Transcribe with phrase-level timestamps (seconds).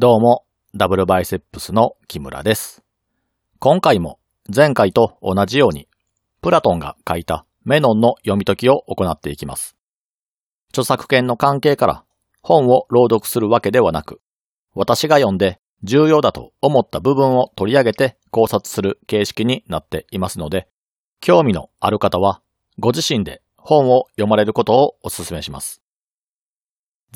[0.00, 0.44] どうも、
[0.76, 2.84] ダブルバイセップスの木村です。
[3.58, 5.88] 今回も前回と同じように、
[6.40, 9.76] プラトンが書いたメノンの読み解きを行っていきます。
[10.70, 12.04] 著作権の関係から
[12.42, 14.20] 本を朗読するわけではなく、
[14.72, 20.68] 私が読んで重要だと思った部分を取り上げて考察する形式になっていますので、
[21.18, 22.40] 興味のある方は
[22.78, 25.82] ご自身で本を読まれることをお勧めします。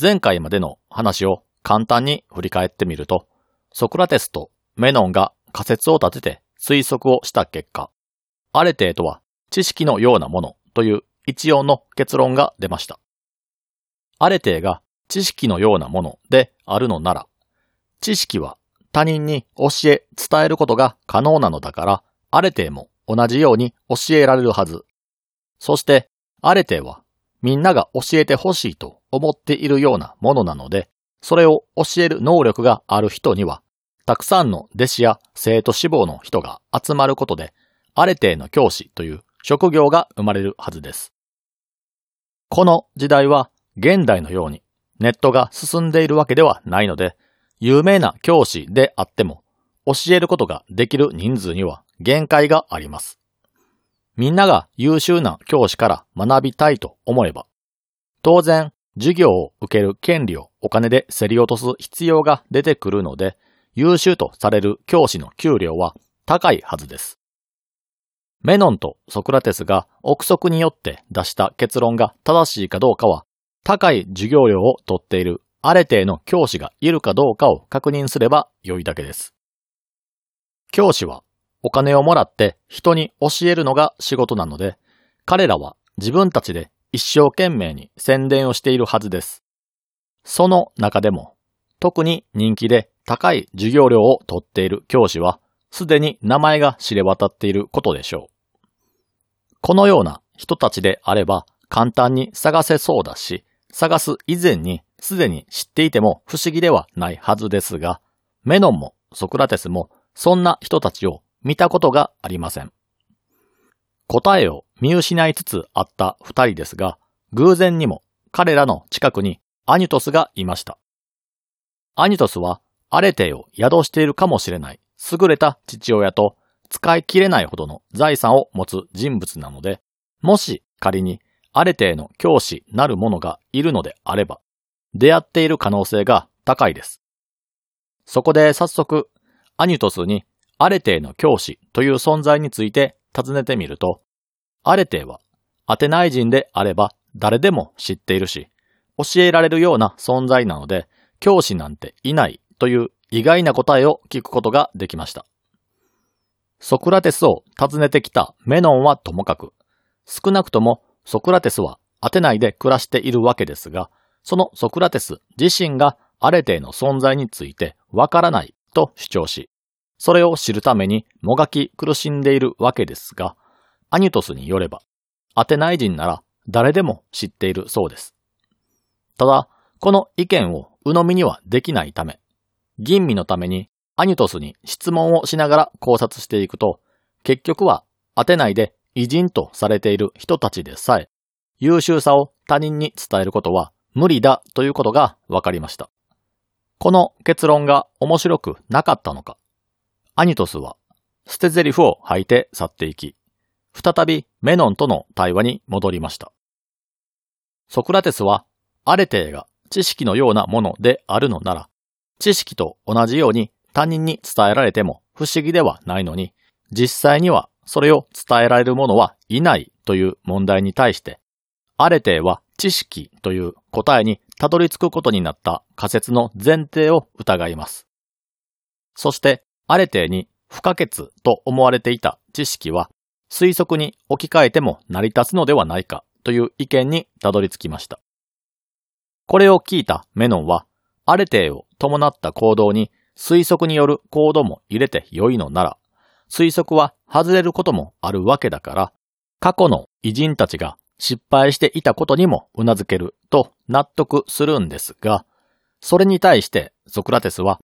[0.01, 3.27] 前回までの話を簡単に振り返ってみると、
[3.73, 7.91] ソクラテスとメノンが仮説を立てて推測をした結果、
[8.53, 9.21] アレテーとは
[9.51, 12.99] 知識のようなものという一応の結論が出ました。
[14.19, 17.27] アレテーが知識のようなものであるのなら、
[18.01, 18.57] 知識は
[18.93, 24.85] 他人に教え伝えることが可能なのだから、アレテーも同じように教えられるはず。
[25.59, 26.09] そして、
[26.41, 27.03] アレテーは
[27.41, 30.89] みんなが教えてほしいと思っているようなものなので、
[31.23, 33.63] それを教える能力がある人には、
[34.05, 37.55] たくさんの弟子や生徒志望の人が集まることで、
[37.95, 41.13] アレテーの教師という職業が生まれるはずです。
[42.49, 44.63] この時代は現代のように
[44.99, 47.17] ネットが進んでいるわけではないので、
[47.61, 49.43] 有名な教師であっても、
[49.87, 53.19] 教えることができる人数には限界があります。
[54.17, 57.47] みんなが優秀な教師から学びたいと思えば、
[58.23, 63.37] 当然、授業を受ける権利をお金で競り落とす必要が出てくるので、
[63.75, 65.95] 優秀とされる教師の給料は
[66.27, 67.19] 高いはずです。
[68.43, 73.25] メノンとソクラテスが憶測によって出した結論が正しいかどうかは、
[73.65, 79.33] 高い授業料を取っているアレテの教師がいるかどうかを確認すれば良いだけです。
[80.73, 81.23] 教師は
[81.63, 84.77] お金をもらって人に教えるのが仕事なので、
[85.25, 89.43] 彼らは自分たちで一生懸命に宣伝をしているはずです。
[90.25, 91.35] その中でも、
[91.81, 95.41] 特に人気で高い授業料を取っている教師は、
[95.71, 98.67] すでに名前が知れ渡っていることでしょう。
[99.63, 108.03] このような人たちであれば簡単に探せそうだし、探す以前にすでに知っていても不思議ではないはずですが、
[108.45, 112.71] メノンもソクラテスもそんな人たちを見たことがありません。
[114.09, 116.99] 答えを見失いつつあった二人ですが、
[117.33, 120.77] 偶然にも彼らの近くにアニュトスがいました。
[121.95, 122.61] アニュトスは
[122.91, 124.81] アレテを宿しているかもしれない
[125.13, 126.37] 優れた父親と
[126.69, 129.81] 使い切れないほどの財産を持つ人物なので、
[130.21, 131.21] もし仮に
[131.53, 134.41] アレテの教師なる者がいるのであれば、
[134.95, 137.01] 出会っている可能性が高いです。
[138.05, 139.09] そこで早速、
[139.57, 140.25] アニュトスに
[140.59, 144.03] アレテの教師という存在について尋ねてみると、
[144.65, 145.21] アレテーは
[145.67, 148.49] アテナイ人であれば誰でも知っているし、
[148.97, 150.89] 教えられるような存在なので、
[151.21, 155.27] 教師なんていないという意外な答えを聞くことができました。
[156.61, 159.53] ソクラテスを訪ねてきたメノンはともかく、
[160.07, 163.91] 少なくともソクラテスはアテナイで暮らしているわけですが、
[164.23, 169.51] そのソクラテス自身がアレテーの存在についてわからないと主張し、
[169.99, 173.37] それを知るためにもがき苦しんでいるわけですが、
[173.95, 174.81] アニュトスによれば、
[175.35, 178.15] アテナイ人なら誰でも知っているそうです。
[179.19, 179.49] ただ、
[179.81, 182.19] この意見を鵜呑みにはできないため、
[182.79, 186.81] 吟味のためにアニュトスに質問をしながら考察していくと、
[187.23, 191.11] 結局はアテナイで偉人とされている人たちでさえ、
[191.59, 195.91] 優秀さを他人に伝えることは無理だということが分かりました。
[196.79, 199.37] この結論が面白くなかったのか、
[200.15, 200.77] アニトスは
[201.27, 203.17] 捨て台詞を吐いて去っていき、
[203.73, 206.33] 再びメノンとの対話に戻りました。
[207.69, 208.45] ソクラテスは
[208.85, 211.69] アレテーが知識のようなものであるのなら、
[212.19, 216.35] 知識と同じように他人に伝えられても不思議ではないのに、
[216.71, 221.21] 実際にはそれを伝えられる者はいないという問題に対して、
[221.79, 227.87] アレテーは知識という答えにたどり着くことになった仮説の前提を疑います。
[228.95, 232.91] そして、アレテーに不可欠と思われていた知識は
[233.33, 237.99] 推測に置き換えても成り立つのではないかという意見にたどり着きました。
[239.27, 240.67] これを聞いたメノンは、
[241.07, 245.79] アレテーを伴った行動に推測による行動も入れて良いのなら、
[246.31, 248.93] 推測は外れることもあるわけだから、
[249.41, 255.25] 過去の偉人たちが失敗していたことにも頷けると納得するんですが、
[255.81, 257.61] それに対してソクラテスは、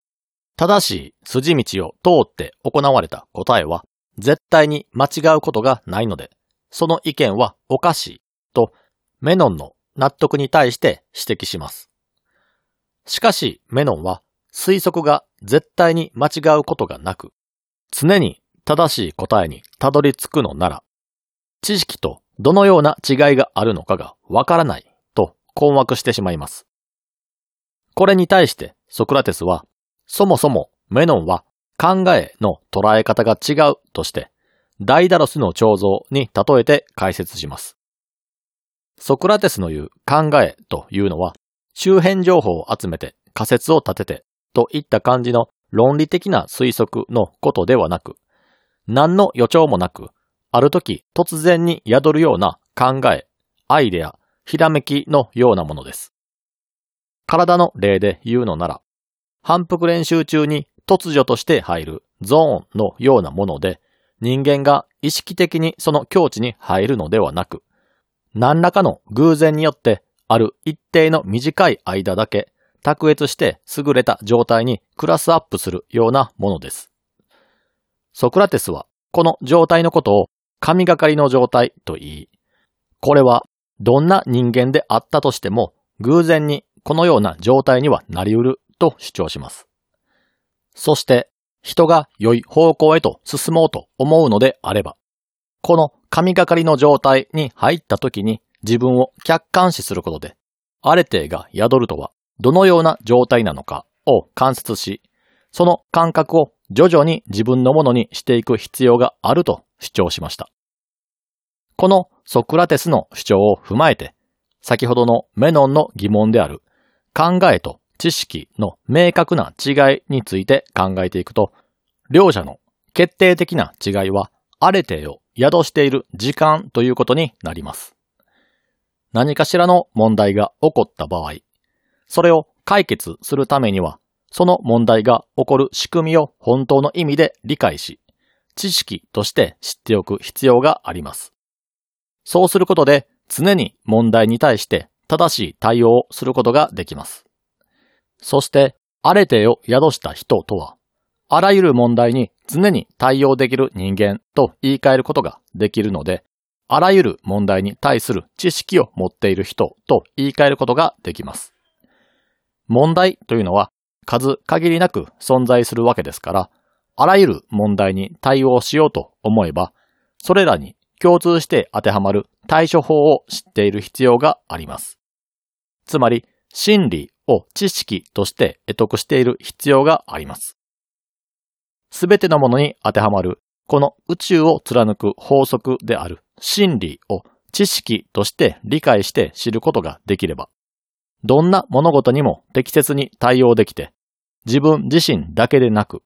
[0.57, 3.85] 正しい筋道を通って行われた答えは、
[4.19, 6.29] 絶対に間違うことがないので、
[6.69, 8.21] その意見はおかしい
[8.53, 8.73] と
[9.21, 11.89] メノンの納得に対して指摘します。
[13.05, 14.21] しかしメノンは
[14.53, 17.31] 推測が絶対に間違うことがなく、
[17.91, 20.83] 常に正しい答えにたどり着くのなら、
[21.61, 24.85] 知識とどのような違いがあるのかがわからない
[25.15, 26.65] と困惑してしまいます。
[27.95, 29.65] これに対してソクラテスは、
[30.05, 31.43] そもそもメノンは
[31.79, 34.29] 考えの捉え方が違うとして、
[34.81, 37.77] ダイダロスの彫像に例えて解説します。
[38.97, 41.33] ソクラテスの言う考えというのは、
[41.73, 48.17] 周辺情報を集めて仮説を立ててといった感じの論理的な推測のことではなく、
[48.85, 50.09] 何の予兆もなく、
[50.51, 53.27] ある時突然に宿るような考え、
[53.69, 56.13] アイデア、ひらめきのようなものです。
[57.25, 58.81] 体の例で言うのなら、
[59.41, 63.79] 反復練習中に突如として入るゾーンのようなもので、
[64.21, 67.61] 人間が意識的にその境地に入るのではなく、
[68.33, 72.51] 何らかの偶然によってある一定の短い間だけ
[72.81, 76.91] 卓越して優れた状態にクラスアップするようなものです。
[78.11, 80.25] ソクラテスはこの状態のことを
[80.59, 82.29] 神がかりの状態と言い、
[82.99, 83.45] これは
[83.79, 89.68] どんな人間であったとしても偶然にこのような状態にはなり得ると主張します。
[90.79, 91.29] そして
[91.61, 94.95] 人が良い方向へと進もうと思うのであれば、
[95.61, 100.37] この神がかりの状態に入った時に自分を客観視することで、
[100.81, 105.01] アレテが宿るとはどのような状態なのかを観察し、
[105.51, 110.49] その感覚を徐々に自分のものにしていく必要があると主張しました。
[111.75, 114.15] このソクラテスの主張を踏まえて、
[114.61, 116.61] 先ほどのメノンの疑問である
[117.13, 121.51] 考えと知識の明確な違いについて考えていくと、
[122.09, 122.59] 両者の
[122.93, 127.95] 決定的な違いは、あれてを宿している時間ということになります。
[129.13, 131.33] 何かしらの問題が起こった場合、
[132.07, 133.99] それを解決するためには、
[134.31, 137.99] その問題が起こる仕組みを本当の意味で理解し、
[138.55, 141.33] 知識として知っておく必要があります。
[142.23, 147.28] そうすることで常に問題に対して正しい対応をすることができます。
[148.21, 150.75] そして、あれてを宿した人とは、
[151.29, 156.23] あらゆる問題に常に対応できる人間と言い換えることができるので、
[156.67, 161.53] あらゆる問題に対する知識を持っている人と言い換えることができます。
[162.67, 163.71] 問題というのは
[164.05, 166.49] 数限りなく存在するわけですから、
[166.95, 169.71] あらゆる問題に対応しようと思えば、
[170.17, 174.99] それらに共通して当てはまる対処法を知っている必要があります。
[175.85, 180.57] つまり、真理を知識として得得している必要があります。
[181.91, 190.49] すべてのものに当てはまる、この宇宙を貫く法則である真理を知識として理解して知ることができれば、
[191.23, 193.91] どんな物事にも適切に対応できて、
[194.45, 196.01] 自分自身だけでなく、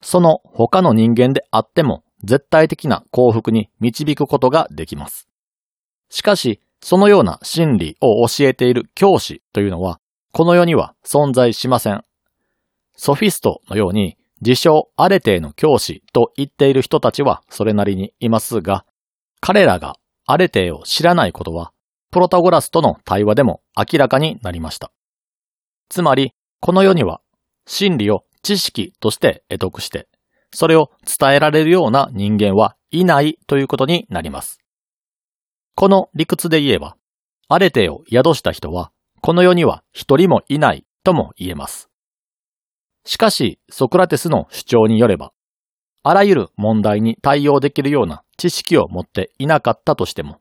[0.00, 5.28] その他の人間であっても絶対的な幸福に導くことができます。
[6.08, 10.00] しかし、そのような真理を教えている教師というのは、
[10.32, 12.02] この世には存在しません。
[12.96, 18.84] ソフィストのように、自称アレテーの教師と言っている人たちはそれなりにいますが、
[19.40, 19.96] 彼らが
[20.26, 21.72] アレテーを知らないことは、
[22.10, 24.92] プロタゴラスとの対話でも明らかになりました。
[25.88, 27.20] つまり、この世には、
[27.66, 30.08] 真理を知識として得得して、
[30.52, 34.57] それを伝えられるような人間はいないということになります。
[35.78, 36.96] この理屈で言えば、
[37.46, 41.88] アレテを宿した人は、この世には一人もいないとも言えます。
[43.04, 45.30] しかし、ソクラテスの主張によれば、
[46.02, 50.40] あらゆる問題に対応できるような知識を持っていなかったとしても、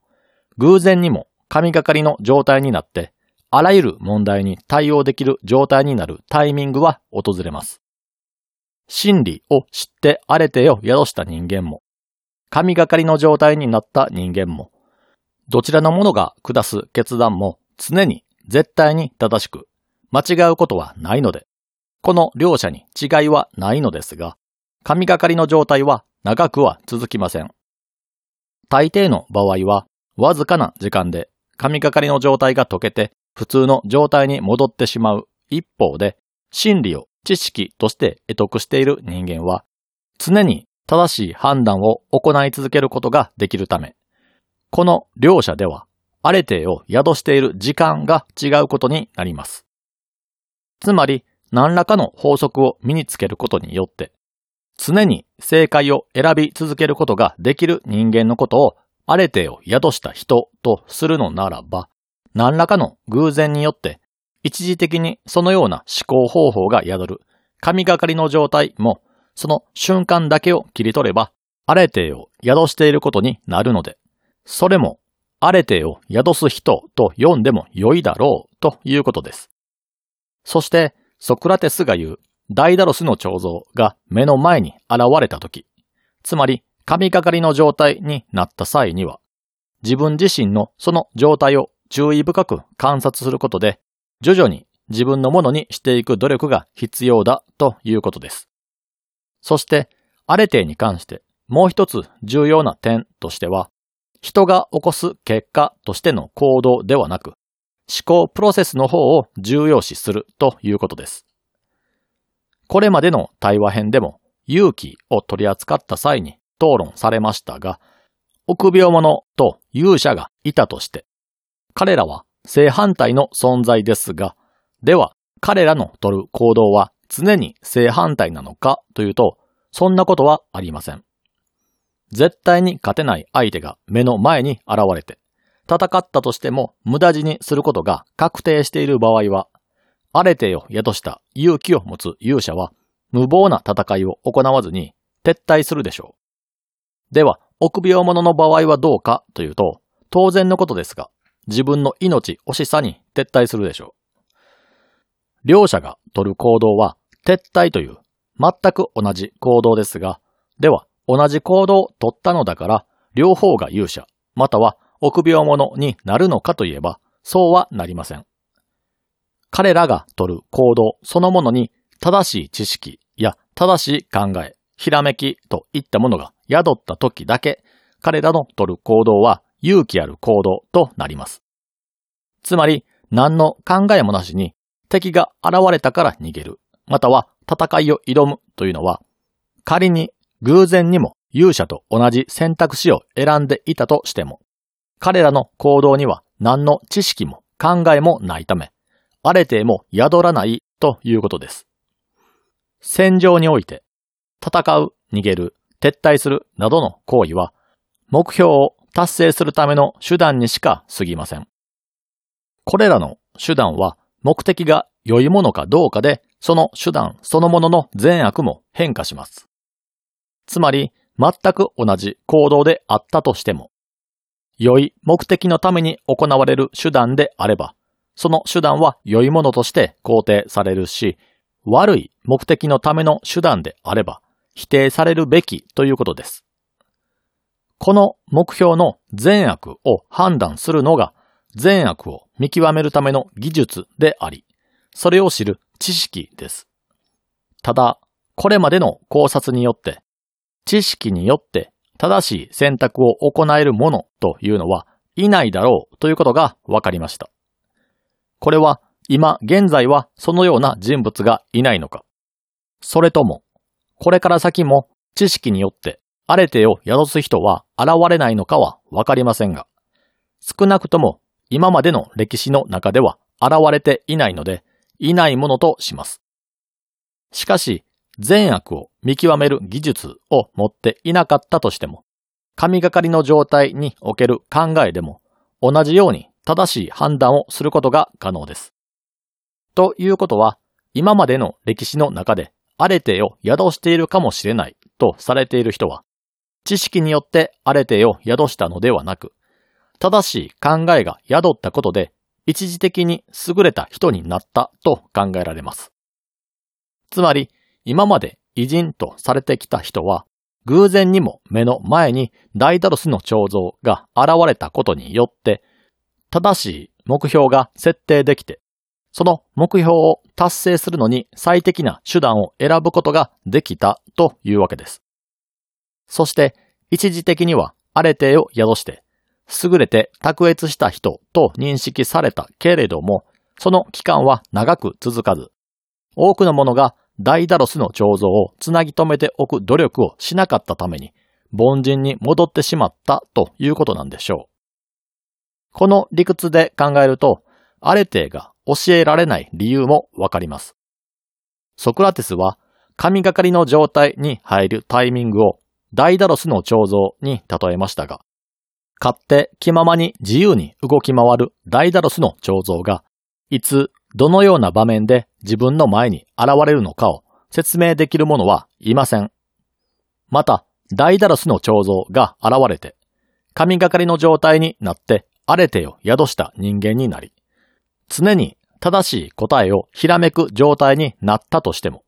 [0.58, 3.14] 偶然にも神がかりの状態になって、
[3.52, 7.80] あらゆる問題に対応できる状態になるタイミングは訪れます。
[8.88, 11.84] 真理を知ってあれてを宿した人間も、
[12.50, 14.72] 神がかりの状態になった人間も、
[15.50, 19.68] どちらのものが下す決断も常に絶対に正しく、
[20.12, 21.48] 間違うことはないので、
[22.02, 24.38] この両者に違いはないのですが、
[24.84, 27.50] 神がかりの状態は長くは続きません。
[28.70, 29.86] 大抵の場合は、
[30.16, 36.18] わずかな時間で神がかりの状態が解けて普通の状態に戻ってしまう一方で、
[36.52, 39.66] 真理を知識として得得している人間は、
[40.18, 43.97] 常に正しい判断を行い続けることができるため、
[44.78, 45.88] この両者では、
[46.22, 49.66] あれてを宿している時間が違うことになります。
[50.80, 54.12] つまり、何らかの法則を身につけることによって、
[54.78, 58.76] 常に正解を選び続けることができる人間のことを、
[59.08, 61.90] あれてを宿した人とするのならば、
[62.36, 64.00] 何らかの偶然によって、
[64.44, 67.22] 一時的にそのような思考方法が宿る
[67.62, 69.02] 神がかりの状態も、
[69.34, 71.32] その瞬間だけを切り取れば、
[71.66, 73.98] アレテを宿していることになるので、
[74.50, 75.02] それも、
[75.42, 79.50] アレテを宿す人と読んでも良いだろうということです。
[80.46, 85.68] そして、ソクラテスが言う、ダイダロスの彫像が目の前に現れたとき、
[86.24, 89.20] つまり神がかりの状態になった際には、
[89.84, 93.82] 自分自身のその状態を注意深く観察することで、
[94.22, 98.48] 徐々に自分のものにしていく努力が必要だということです。
[99.42, 99.90] そして、
[100.26, 103.70] アレテに関してもう一つ重要な点としては、
[104.22, 107.34] 人が起こす結果としての行動ではなく、
[107.90, 111.26] 思考プロセスの方を重要視するということです。
[112.68, 117.80] これまでの対話編でも勇気を取り扱った際に討論されましたが、
[118.48, 121.06] 臆病者と勇者がいたとして、
[121.74, 124.36] 彼らは正反対の存在ですが、
[124.84, 129.38] では彼らの取る行動は常に正反対なのかというと、
[129.72, 131.07] そんなことはありません。
[132.12, 135.20] 絶対に勝てない相手が目の前に現れて、
[135.70, 139.48] 戦ったとしても無駄死にすることが確定している場合は、
[140.14, 142.72] アレテを宿した勇気を持つ勇者は、
[143.12, 146.16] 無謀な戦いを行わずに撤退するでしょ
[147.12, 147.14] う。
[147.14, 151.10] では、臆病者の場合はどうかというと、当然のことですが、
[151.48, 154.28] 自分の命惜しさに撤退するでしょう。
[155.46, 157.98] 両者が取る行動は、撤退という
[158.40, 160.20] 全く同じ行動ですが、
[160.60, 168.26] では、同じ行動を取ったのだから、両方が勇者、または臆病者になるのかといえば、そうはなりません。
[169.50, 177.64] 彼らが取る行動そのものに正しい知識や正しい考え、ひらめきといったものが宿った時だけ、
[178.02, 181.42] 彼らの取る行動は勇気ある行動となります。
[182.44, 184.54] つまり、何の考えもなしに
[184.90, 189.02] 敵が現れたから逃げる、または戦いを挑むというのは、
[189.64, 194.40] 仮に偶然にも勇者と同じ選択肢を選んでいたとしても、
[195.00, 198.72] 彼らの行動には何の知識も考えもないため、
[199.24, 201.68] あれても宿らないということです。
[202.80, 203.84] 戦場において、
[204.46, 207.54] 戦う、逃げる、撤退するなどの行為は、
[208.10, 211.48] 目標を達成するための手段にしか過ぎません。
[212.64, 219.48] これらの手段は目的が良いものかどうかで、その手段そのものの善悪も変化します。
[220.48, 223.72] つまり、全く同じ行動であったとしても、
[224.58, 227.76] 良い目的のために行われる手段であれば、
[228.16, 231.18] その手段は良いものとして肯定されるし、
[231.64, 234.22] 悪い目的のための手段であれば、
[234.56, 236.44] 否定されるべきということです。
[237.78, 241.14] この目標の善悪を判断するのが
[241.56, 244.46] 善悪を見極めるための技術であり、
[244.96, 246.68] それを知る知識です。
[247.62, 248.00] ただ、
[248.36, 250.00] これまでの考察によって
[250.68, 257.30] 知識によって正しい選択を行えるものというのはいないだろうということが分かりました。
[258.40, 262.04] これは今現在はそのような人物がいないのか、
[262.82, 263.44] それとも
[263.96, 269.66] これから先も知識によってあれてを宿す人は現れないのかは分かりませんが、
[270.42, 274.66] 少なくとも今までの歴史の中では現れていないので、
[275.00, 276.22] いないものとします。
[277.32, 277.86] しかし、
[278.20, 282.04] 善悪を見極める技術を持っていなかったとしても、
[282.56, 285.22] 神がかりの状態における考えでも
[285.62, 288.74] 同じように正しい判断をすることが可能です。
[289.76, 290.58] ということは、
[290.94, 296.04] 今までの歴史の中でアレテを宿しているかもしれないとされている人は、
[296.64, 299.34] 知識によってアレテを宿したのではなく、
[300.00, 302.12] 正しい考えが宿ったことで
[302.46, 305.92] 一時的に優れた人になったと考えられます。
[307.10, 307.50] つまり、
[307.90, 310.26] 今まで偉人とされてきた人は、
[310.66, 315.64] 偶然にも目の前にダイダロスの彫像が現れたことによって、
[316.30, 318.60] 正しい目標が設定できて、
[319.14, 325.02] その目標を達成するのに最適な手段を選ぶことができたというわけです。
[326.08, 326.56] そして、
[326.92, 329.02] 一時的にはアレテを宿して、
[329.64, 333.24] 優れて卓越した人と認識されたけれども、
[333.58, 335.52] その期間は長く続かず、
[336.18, 341.14] 多くのものがダイダロスの彫像をつなぎ止めておく努力をしなかったために、
[341.58, 344.58] 凡人に戻ってしまったということなんでしょう。
[345.74, 347.44] この理屈で考えると、
[347.80, 350.76] アレテが教えられない理由もわかります。
[351.78, 352.58] ソクラテスは
[352.96, 355.60] 神がかりの状態に入るタイミングを
[355.94, 358.22] ダイダロスの彫像に例えましたが、
[359.00, 363.04] 勝手気ままに自由に動き回るダイダロスの彫像が、
[363.50, 369.32] いつどのような場面で自分の前に現れるのかを説明できる者はいません。
[370.30, 372.96] また、ダイダロスの彫像が現れて、
[373.54, 377.34] 神がかりの状態になってアレテを宿した人間になり、
[378.10, 382.04] 常に正しい答えをひらめく状態になったとしても、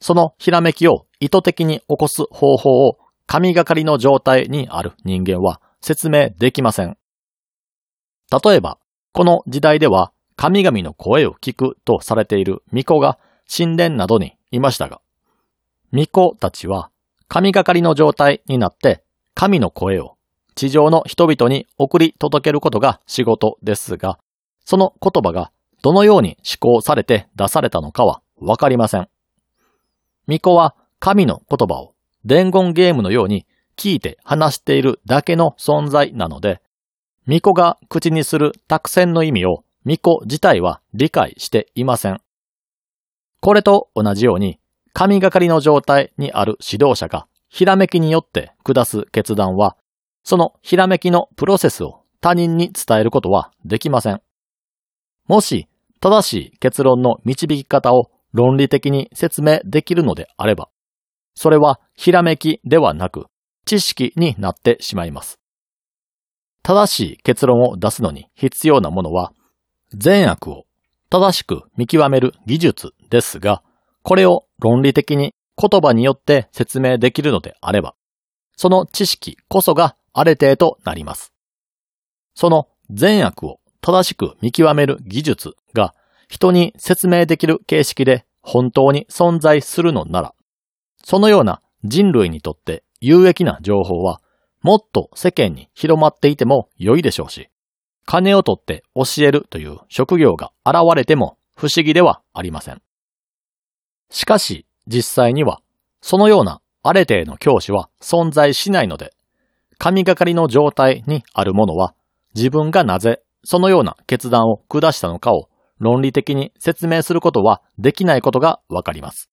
[0.00, 6.96] そのひらめきを意図的に起こす方法を神がかりの状態にある人間は説明できません。
[8.44, 8.78] 例えば、
[9.12, 13.18] この時代では神々の声を聞くとされている巫女が
[13.50, 15.00] 神殿などにいましたが、
[15.90, 16.90] 巫女たちは
[17.28, 19.02] 神がかりの状態になって
[19.34, 20.16] 神の声を
[20.54, 24.18] 地上の人々に送り届けることが仕事ですが、
[24.64, 25.52] その言葉が
[25.82, 29.08] どのように思考されて出されたのかはわかりません。
[30.26, 36.60] 巫女は神の言葉を伝言ゲームのように聞いて話しているだけの存在なので、
[37.26, 42.20] 巫女が口にする託戦の意味を巫女自体は理解していません。
[43.40, 44.58] これと同じように、
[44.92, 49.76] 神がかりの状態にある指導者がひらめきによって下す決断は、
[50.24, 54.20] そのひらめきのプロセスを他人に伝えることはできません。
[55.28, 55.68] もし、
[56.00, 60.68] 正しい結論の導き方を論理的に説明できるのであれば、
[61.36, 63.26] それはひらめきではなく
[63.64, 65.38] 知識になってしまいます。
[66.62, 69.32] 正しい結論を出すのに必要なものは、
[69.98, 70.66] 善悪を
[71.08, 73.62] 正しく見極める技術ですが、
[74.02, 77.94] これを論理的に言葉によって説明できるのであれば、
[78.56, 81.32] その知識こそがあれ程となります。
[82.34, 85.94] その善悪を正しく見極める技術が
[86.28, 90.34] 人に説明できる形式で本当に存在するのなら、
[91.02, 94.20] そのような人類にとって有益な情報は
[94.60, 97.48] もっと世間に広まっていても良いでしょうし、
[98.06, 102.80] 金を取って教えるという職業が現れても不思議ではありません。
[104.10, 105.60] しかし実際には
[106.00, 109.12] そのようなあれての教師は存在しないので、
[109.76, 111.94] 神がかりの状態にあるものは
[112.34, 119.30] 自分がなぜそのような決断を下したのかを論理的に説明することはできないことがわかります。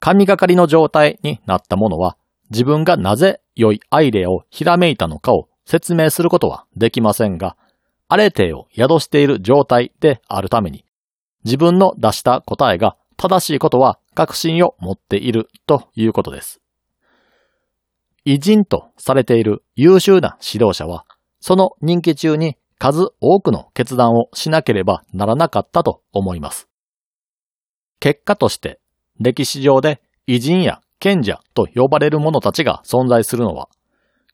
[0.00, 2.16] 神がかりの状態になったものは
[2.50, 7.56] 自分がなぜ良いアイデアをひらめいたのかを説明することはできませんが、
[8.08, 10.84] あれてを宿している状態であるために、
[11.44, 16.60] 自分の出した答えが正しいことは確信を持っているということです。
[18.24, 21.06] 偉人とされている優秀な指導者は、
[21.40, 26.68] その任期中に数多くの決断をしなければならなかったと思います。
[28.00, 28.80] 結果として、
[29.20, 33.68] 歴史上で偉人や賢者と呼ばれる者たちが存在するのは、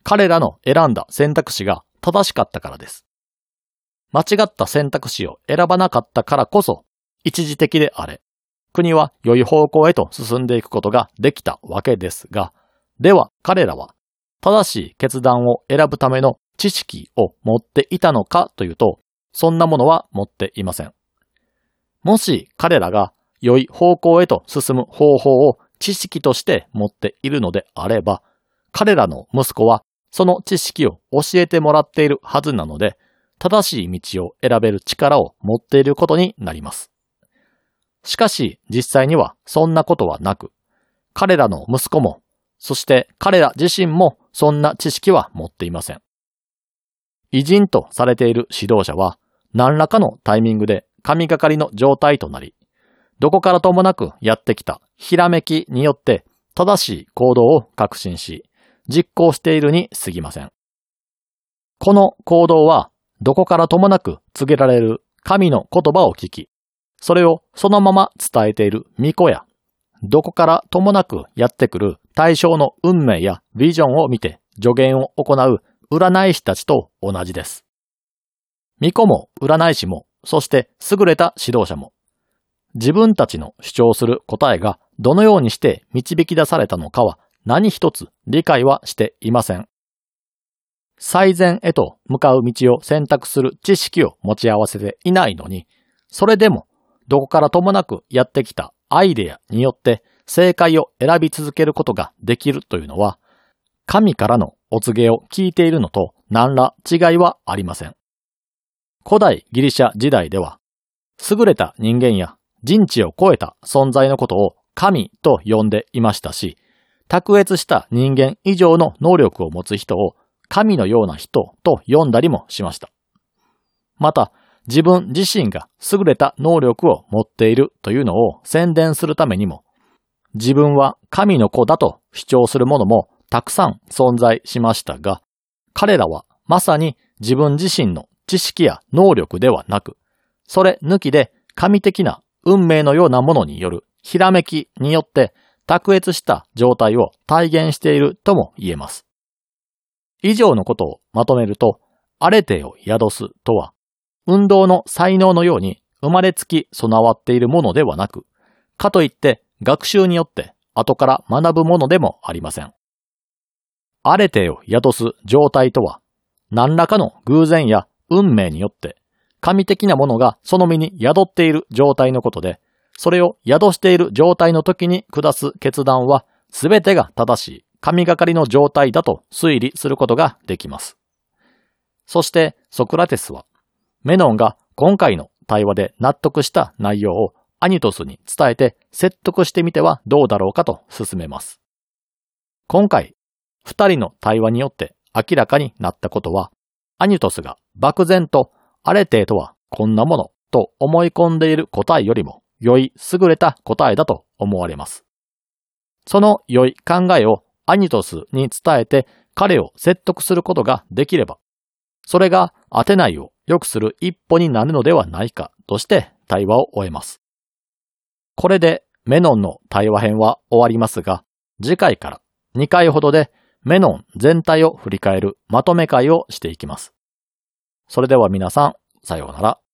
[0.02, 3.04] 彼らの選んだ選択肢が正しかったからです。
[4.12, 6.84] 間違った選択肢を選ばなかったからこそ、
[7.24, 8.20] 一時的であれ、
[8.72, 12.52] 国は良い方向へと進んでいくことができたわけですが、
[13.00, 13.94] では彼らは
[14.40, 19.00] 正しい決断を選ぶための知識を持っていたのかというと、
[19.32, 20.92] そんなものは持っていません。
[22.02, 28.22] もし彼らが良い方向へと進む方法を知識として持っているのであれば、
[28.72, 32.96] 彼らの息子はその知識を教えてもらっているはずなので、
[33.38, 36.90] 正しい道を選べる力を持っていることになります。
[38.04, 40.50] しかし実際にはそんなことはなく、
[41.12, 42.22] 彼らの息子も、
[42.58, 46.02] そして彼ら自身もそんな知識は持っていません。
[47.30, 49.18] 偉人とされている指導者は
[49.52, 52.54] 何らかのタイミングで神がかりの状態となり、
[53.18, 58.47] どこからともなくやってきたひらめきによって正しい行動を確信し、
[58.88, 60.50] 実行しているに過ぎません。
[61.78, 66.48] この行動はどこからともなく告げられる神の言葉を聞き、
[67.00, 69.44] それをそのまま伝えている巫女や、
[70.02, 77.64] どこからともなくやってくる対象の運命やビジョンを見て助言を行う占い師たちと同じです。
[78.80, 81.92] 巫女も占い師も、そして優れた指導者も、
[82.74, 89.68] 自分たちの主張する答えがどのようにして導き出されたのかは何一つ理解はしていません。
[90.98, 95.66] 最善へと向かう道を選択する知識を持ち合わせていないのに、
[96.08, 96.66] それでも
[97.06, 103.18] どこからともなくやってきたアイデアによって正解を選び続けることができるというのは、
[103.86, 107.94] 神からのお告げを聞いているのと何ら違いはありません。
[109.06, 110.58] 古代ギリシャ時代では、
[111.30, 116.58] 優れた人間や人知を超えた存在のことを神と呼んでいましたし、
[117.08, 120.14] 卓越した人間以上の能力を持つ人を
[120.48, 122.90] 神のような人と呼んだりもしました。
[123.98, 124.32] また、
[124.66, 129.64] 自分自身が優れた能力を持っているというのを宣伝するためにも、
[130.34, 135.22] 自分は神の子だと主張する者もたくさん存在しましたが、
[135.72, 139.96] 彼らはまさに自分自身の知識や能力ではなく、
[140.46, 145.34] それ抜きで神的な運命のようなものによるひらめきによって
[145.68, 149.06] 卓越した状態を体現しているとも言えます。
[150.22, 151.78] 以上のことをまとめると、
[152.18, 153.74] アレテを宿すとは、
[154.26, 158.24] 運動の才能のように生まれつき備わっているものではなく、
[158.78, 162.72] かといって学習によって後から学ぶものでもありません。
[164.02, 166.00] アレテを宿す状態とは、
[166.50, 168.96] 何らかの偶然や運命によって、
[169.40, 172.58] 神的なものがその身に宿っている状態のことで、
[173.00, 180.98] それを宿している状態の時に下す決断は、すべてが正しい神がかりの状態だと推理することができます。
[182.06, 183.46] そしてソクラテスは、
[184.02, 191.60] メノンが今回の対話で納得した内容をアニトスに伝えて説得してみてはどうだろうかと進めます。
[192.66, 193.14] 今回、
[193.64, 196.50] 二人の対話によって明らかになったことは、
[196.98, 198.50] アニトスが漠然と
[198.82, 205.04] アレテーとはこんなものと思い込んでいる答えよりも良い優れた答えだと思われます。
[206.06, 211.38] その良い考えをアニトスに伝えて彼を説得することができれば、
[212.06, 217.20] それがアテナイを良くする一歩になるのではないかとして対話を終えます。
[218.34, 221.24] これでメノンの対話編は終わりますが、
[221.62, 222.20] 次回から
[222.56, 223.30] 2回ほどで
[223.62, 226.94] メノン全体を振り返るまとめ会をしていきます。
[227.88, 229.67] それでは皆さん、さようなら。